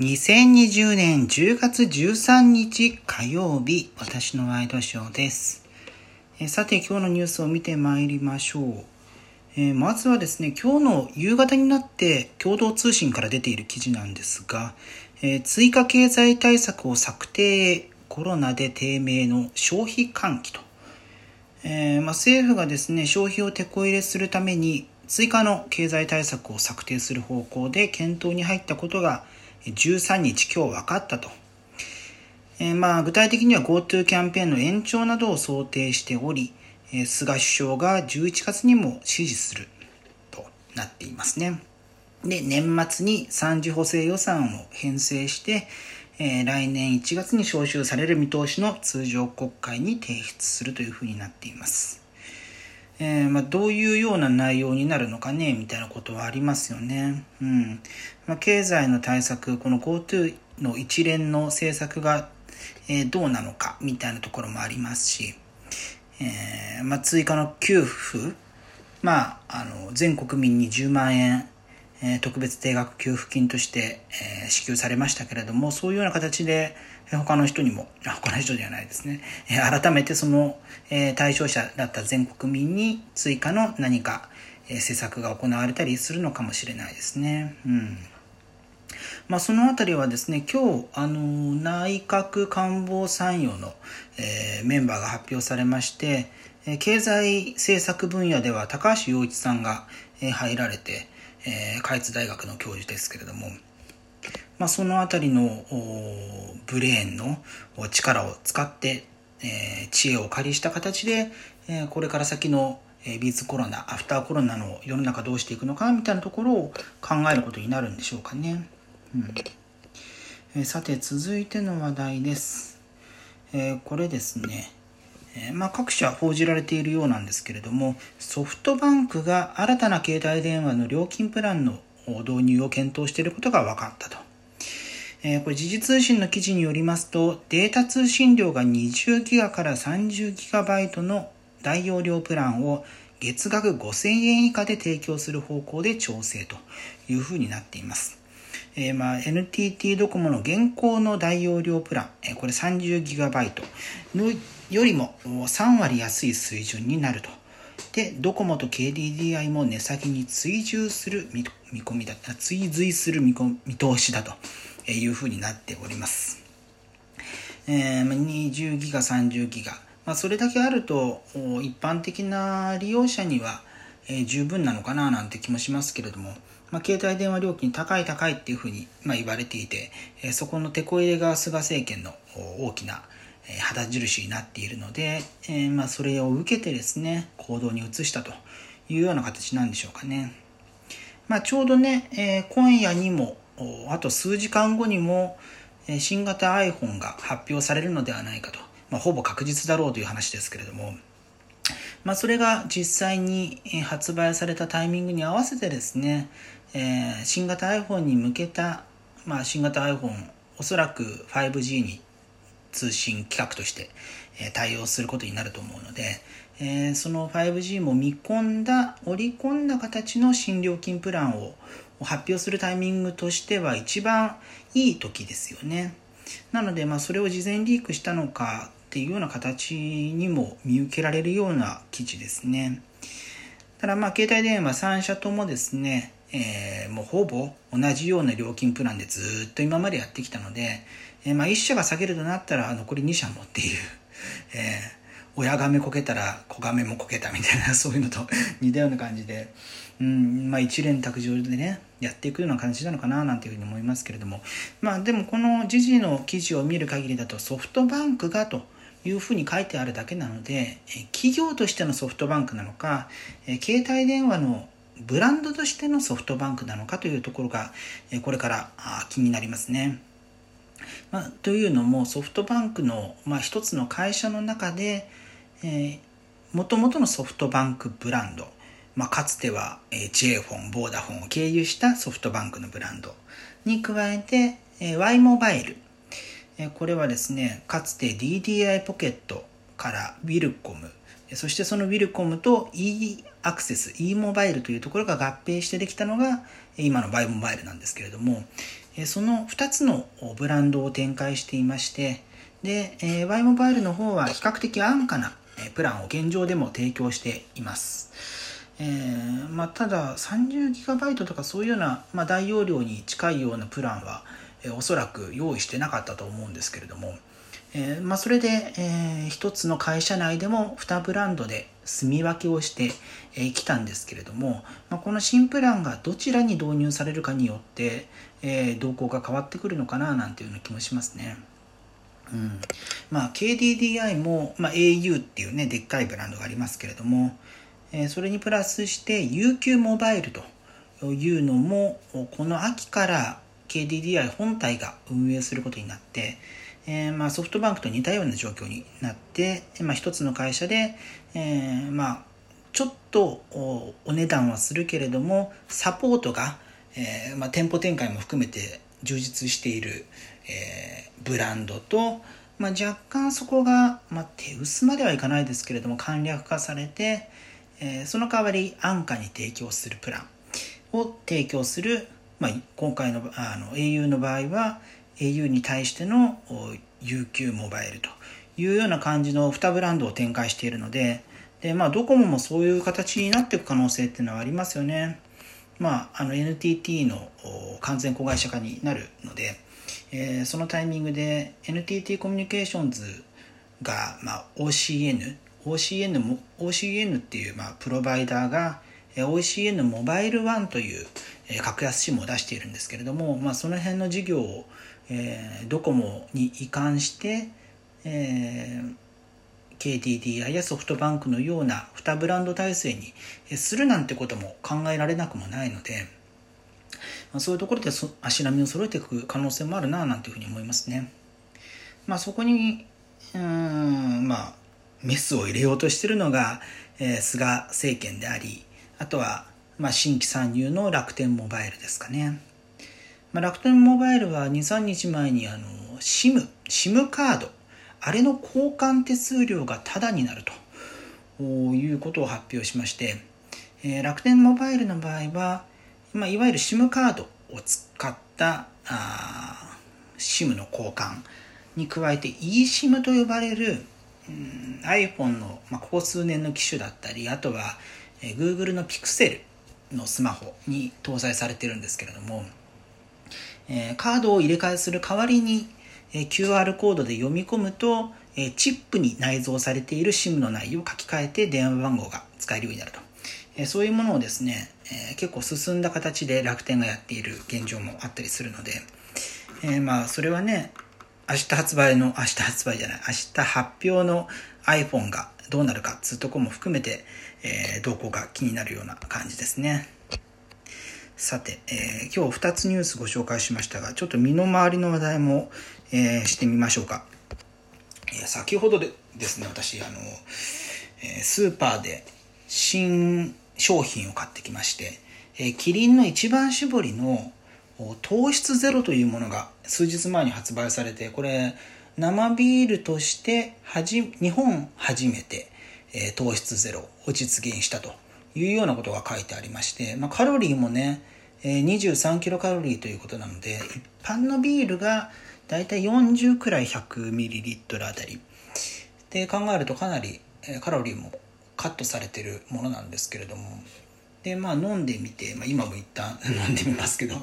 [0.00, 5.62] 2020年10月13日火曜日、私のワイドショーです。
[6.38, 8.84] えさて今日のニュースを見てまいりましょう。
[9.58, 14.72] えーまずはですね、今日の夕方になって共同通信から出ている記事なんですが、
[15.20, 20.60] えー追加経済対策を策定コロナで低迷の消費喚起と。
[21.62, 29.24] えーまあ、政府がですね、消費を手こ入れするために追加の経済対策を策定する方向で検討に入ったことが
[29.66, 31.28] 13日今日分かったと。
[32.58, 36.52] えーまあ、具体的には GoTo キャンペーンの延長などを想定しており、
[36.92, 39.68] えー菅首相が11月にも指示する
[40.30, 41.62] となっていますね。
[42.24, 45.68] で、年末に3次補正予算を編成して、
[46.18, 51.99] えー来年1月に召集される見通しの通常国会に提出するというふうになっています。
[53.02, 57.24] えーまあ、どういうような内容になるのかねみたいなことはありますよね。
[57.40, 57.80] うん
[58.26, 62.28] まあ、経済の対策、この GoTo の一連の政策が、
[62.88, 65.34] えーどうなのかみたいなところもありますし、
[66.20, 68.34] えーまあ、追加の給付、
[69.00, 71.48] まあ、あの全国民に10万円、
[72.02, 74.00] え特別定額給付金として、
[74.44, 76.74] え支給されましたけれどもそういうような形で
[77.12, 80.58] え他の人にも他の人ではないですね、え改めてその、
[80.90, 84.28] え対象者だった全国民に追加の何か、
[84.68, 87.56] え施策が行われたりするのかもしれないですね。
[87.66, 87.98] うん
[89.28, 93.72] まあ、そのあたりはですね、今日、あの、内閣官房参与の、
[94.18, 96.30] えーメンバーが発表されまして、
[96.66, 99.86] え経済政策分野では高橋洋一さんが、
[100.20, 101.06] え入られて、
[101.46, 103.48] えー開津大学の教授ですけれども、
[104.58, 105.64] まあ、そのあたりの
[106.66, 107.38] ブレーンの
[107.90, 109.04] 力を使って、
[109.42, 111.30] えー知恵を借りした形で、
[111.68, 118.68] えーこれから先のえビーズコロナ、アフターコロナの世の中どうしていくのかみたいなところを考えることになるんでしょうかね。
[119.14, 119.34] うん
[120.54, 122.78] えーさて続いての話題です。
[123.54, 124.70] えーこれですね、
[125.36, 134.16] えまあ、各社報じられているようなんですけれどもソフトバンクが新たな携帯電話の料金プランの導入を検討していることが分かったと。
[135.22, 141.30] えーこれ時事通信の記事によりますとデータ通信量が20ギガから30ギガバイトの
[141.62, 142.86] 大容量プランを
[143.20, 146.56] 月額5000円以下で提供する方向で調整と
[147.08, 148.18] いうふうになっています。
[148.76, 153.62] えーまあ、NTT ドコモの現行の大容量プラン、えーこれ 30GB
[154.14, 154.32] の
[154.70, 157.28] よりも3割安い水準になると。
[157.92, 161.44] で、ドコモと KDDI も値下げに追従する見
[161.82, 164.32] 込みだ、追随する見込見通しだと
[164.90, 166.42] いうふうになっております。
[167.66, 169.72] えー20ギガ、30ギガ。
[170.06, 171.22] まあ、それだけあると、
[171.62, 173.62] 一般的な利用者には、
[174.08, 176.34] え十分なのかななんて気もしますけれども、
[176.70, 179.90] まあ、携帯電話料金高い高いっていうふうに、まあ、言われていて、
[180.22, 182.14] えそこの手こ入れが菅政権の
[182.58, 183.02] 大きな、
[183.58, 188.32] 旗印になっているので、えーまあ、それを受けてですね、行動に移したと
[188.88, 190.34] いうような形なんでしょうかね。
[191.28, 193.36] まあ、ちょうどね、えー今夜にも、
[193.88, 195.38] あと数時間後にも、
[195.86, 198.58] え新型 iPhone が発表されるのではないかと、
[198.90, 200.94] まあ、ほぼ確実だろうという話ですけれども、
[202.04, 206.28] まあ、それが実際に発売されたタイミングに合わせてですね、
[206.74, 208.84] えー新型 iPhone に向けた、
[209.26, 212.00] まあ、新型 iPhone おそらく 5G に
[212.72, 213.90] 通信規格として
[214.40, 216.20] え対応することになると思うので、
[216.60, 221.54] えその 5G も見込んだ織り込んだ形の新料金プランを
[222.00, 224.36] 発表するタイミングとしては一番
[224.74, 225.94] いい時ですよね。
[226.52, 232.82] なのでまあそれを事前リークしたのかっていうような形にも見受けられるような記事ですね。
[233.78, 240.82] ただまあ携帯電話3社ともですね、えーもうほぼ同じような料金プランでずっと今までやってきたので、
[241.24, 243.76] えーまあ1社が下げるとなったら残り2社もっていう、
[244.54, 245.00] えー
[245.36, 248.26] 親亀こけたら子亀もこけたみたいな そういうのと
[248.60, 249.48] 似たような感じで、
[250.00, 254.42] うんまあ、一連卓上でねやっていくような感じなのかななんていうふうに思いますけれども。
[254.80, 258.66] まあでもこの時事の記事を見る限りだとソフトバンクがと
[259.04, 263.08] いうふうに書いてあるだけなのでえ企業としてのソフトバンクなのか
[263.46, 264.68] え携帯電話の
[265.06, 267.72] ブランドとしてのソフトバンクなのかというところが
[268.10, 270.00] えこれからあ気になりますね。
[271.10, 275.08] まあ、というのもソフトバンクの、まあ、一つの会社の中で
[276.52, 278.48] もともとのソフトバンクブランド、
[278.96, 283.14] まあ、かつては、えー、J フォン、ボーダフォンを経由したソフトバンクのブランド
[283.64, 285.76] に加えて、えー、Y モバイル、
[286.58, 289.44] えーこれはですねかつて DDI ポケット
[289.76, 290.90] からウィルコム
[291.34, 296.42] そしてそのウィルコムと e アクセス e モバイルというところが合併してできたのが
[296.76, 298.44] 今の Y モバイルなんですけれども
[299.06, 300.06] その2つの
[300.36, 302.22] ブランドを展開していまして、
[302.62, 305.32] で、えー、Y モバイルの方は比較的安価な
[305.74, 308.10] プランを現状でも提供しています。
[308.78, 314.22] えー、まあ、ただ 30GB とかそういうような、まあ、大容量に近いようなプランは、
[314.64, 317.14] え、おそらく用意してなかったと思うんですけれども、
[317.72, 322.92] えー、まあ、それで、えー、一つの会社内でも2ブランドで住み分けをしてき、
[323.36, 328.06] えー、たんですけれども、まあ、この新プランがどちらに導入されるかによって、
[328.42, 331.36] え動向が変わってくるのかななんていうような気もしますね。
[332.32, 332.60] うん
[333.10, 337.36] まあ、KDDI も、まあ、au っていうねでっかいブランドがありますけれども、
[337.92, 346.38] えー、それにプラスして UQ モバイルというのもこの秋から KDDI 本体が運営することになって、
[346.86, 350.96] えー、まあ、ソフトバンクと似たような状況になって、まあ、一つの会社で、
[351.34, 352.22] えー、まあ、
[352.72, 356.58] ちょっとお値段はするけれどもサポートが、
[356.96, 360.04] えまあ、店舗展開も含めて充実している、
[360.48, 362.20] えブランドと、
[362.58, 367.28] まあ、若干そこが、まあ、手薄まではいかないですけれども簡略化されて、
[367.80, 370.26] えその代わり安価に提供するプラン
[370.92, 372.06] を提供する、
[372.38, 374.80] まあ、今回のあの au の場合は
[375.20, 376.40] au に対しての
[377.02, 378.08] UQ モバイルと
[378.56, 381.24] いうような感じの2ブランドを展開しているので
[381.60, 385.20] で、まあ、ドコモもそういう形になっていく可能性っていうのはありますよね。
[385.78, 387.30] まあ、の NTT の
[387.80, 389.58] 完全子会社化になるので、
[390.12, 393.24] えー、そのタイミングで NTT コミュニケーションズ
[393.82, 398.80] が、まあ、OCN OCN も OCN っていう、まあ、プロバイダーが
[399.16, 401.06] OCN モバイルワンという
[401.62, 404.64] 格安 SIM を出しているんですけれども、まあ、その辺の事業を、
[405.10, 407.48] えー、ドコモに移管して、
[408.04, 408.94] えー、
[409.78, 413.12] KDDI やソフトバンクのような2ブランド体制に
[413.56, 416.06] するなんてことも考えられなくもないので、
[417.32, 417.90] まあ、そういうところで
[418.22, 421.12] 足並みを揃えていく可能性もあるななんていうふうに思いますね。
[422.06, 422.86] まあ、そこに
[423.34, 424.54] うんまあ
[425.02, 426.60] メスを入れようとしてるのが、
[426.98, 428.64] えー、菅政権であり
[428.98, 429.46] あとは、
[429.78, 432.40] まあ、新規参入の楽天モバイルですかね。
[433.32, 435.66] まあ、楽天モバイルは23日前にあの
[436.00, 437.50] SIM, SIM カード。
[438.00, 440.52] あれの交換手数料がタダになると。
[441.42, 443.16] いうことを発表しまして、
[443.82, 445.64] えー、楽天モバイルの場合は、
[446.12, 449.76] まあ、いわゆる SIM カードを使ったあ
[450.18, 451.22] SIM の交換
[451.76, 453.84] に加えて eSIM と呼ばれる、
[454.28, 457.62] うん、iPhone の、まあ、ここ数年の機種だったりあとは、
[458.22, 459.40] えー、Google の Pixel
[459.92, 462.44] のスマホに搭載されてるんですけれども、
[463.68, 465.68] えー、カードを入れ替えする代わりに
[466.12, 473.00] え QR コードで読み込むと、えチップに内蔵されている SIM の内容を書き換えて電話番号が使えるようになると。
[473.56, 474.70] えそういうものをですね、
[475.12, 478.72] え結構進んだ形で楽天がやっている現状もあったりするので、
[479.62, 480.72] えー、まあそれはね、
[481.28, 484.28] 明日発売の、明日発売じゃない、明日発表の
[484.64, 487.04] iPhone がどうなるかっつうとこも含めて、
[487.42, 489.88] えー、動向が気になるような感じですね。
[491.20, 495.50] さて、えー、今日2つニュースご紹介しましたが、ちょっと身の回りの話題も、
[495.92, 497.04] えー、してみましょうか。
[498.14, 499.98] えー、先ほどでですね、私、あの、
[501.02, 502.06] えスーパーで
[502.48, 504.98] 新商品を買ってきまして、
[505.36, 507.30] えキリンの一番搾りの
[508.00, 511.54] 糖質ゼロというものが数日前に発売されて、これ、
[511.98, 515.52] 生ビールとしてはじ、日本初めて、
[515.92, 517.92] え糖質ゼロを実現したと
[518.34, 521.02] いうようなことが書いてありまして、まあ、カロリーもね、
[521.42, 525.10] え23キロカロリーということなので、一般のビールが
[525.48, 528.20] だいたい40くらい 100ml あたり。
[529.10, 530.20] で考えるとかなり
[530.60, 531.10] カロリーも
[531.56, 533.42] カットされてるものなんですけれども。
[534.22, 537.16] で、まあ飲んでみて、まあ今も一旦 飲んでみますけど。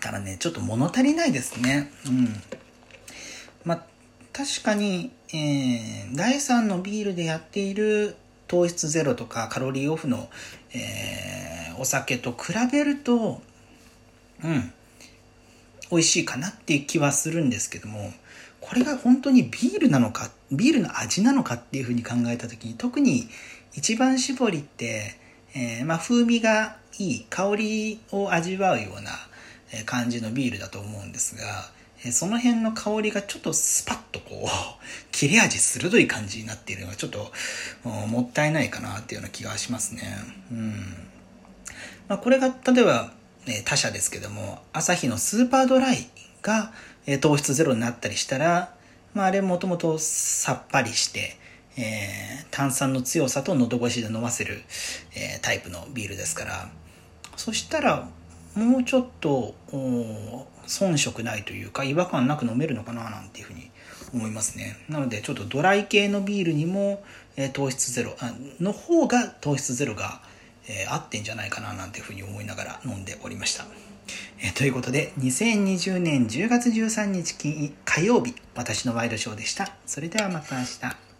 [0.00, 1.90] ただね、ちょっと物足りないですね。
[2.06, 2.42] うん。
[3.64, 3.84] まあ
[4.32, 8.16] 確かに、えー、第3のビールでやっている
[8.54, 10.28] 糖質ゼロとかカロリーオフの、
[10.72, 13.42] えー、お酒と比べると、
[14.44, 14.72] うん、
[15.90, 18.12] 美味しいかなっていう気はするんですけども、
[18.60, 23.26] これが本当にビールなのか、ビールの味なのかっていうふうに考えた時に、特に
[23.74, 25.16] 一番搾りって、
[25.56, 29.10] えー、まあ、風味がいい、香りを味わうような
[29.84, 31.42] 感じのビールだと思うんですが、
[32.12, 34.48] その辺の香りがちょっとスパッとこう、
[35.12, 37.32] 切れ味鋭い感じになっているのがちょっと
[37.84, 40.18] もったいないかなっていうような気がしますね。
[40.50, 41.08] うん。
[42.08, 43.12] まあ、これが例えば、
[43.46, 46.08] ね、他社ですけども、アサヒのスーパードライ
[46.42, 46.72] が
[47.06, 48.74] え糖質ゼロになったりしたら、
[49.12, 51.36] まあ、あれもともとさっぱりして、
[51.76, 54.62] えー、炭酸の強さと喉越しで飲ませる、
[55.14, 56.70] えー、タイプのビールですから、
[57.36, 58.08] そしたら、
[58.54, 59.54] もうちょっと
[60.66, 63.70] 遜色ないというか違和感なく飲めるのかななんていうふうに
[64.12, 64.76] 思いますね。
[64.88, 67.02] なのでちょっとドライ系のビールにも、
[67.36, 68.14] えー、糖質ゼロ
[68.60, 70.20] の方が糖質ゼロが、
[70.68, 73.66] えー、合ってんじゃないかななんていうふうに思いながら飲んでおりました、
[74.40, 79.72] えー、ということで2020年10月13日金火曜日私のワイドショーでした。
[79.86, 81.13] それではまた明日。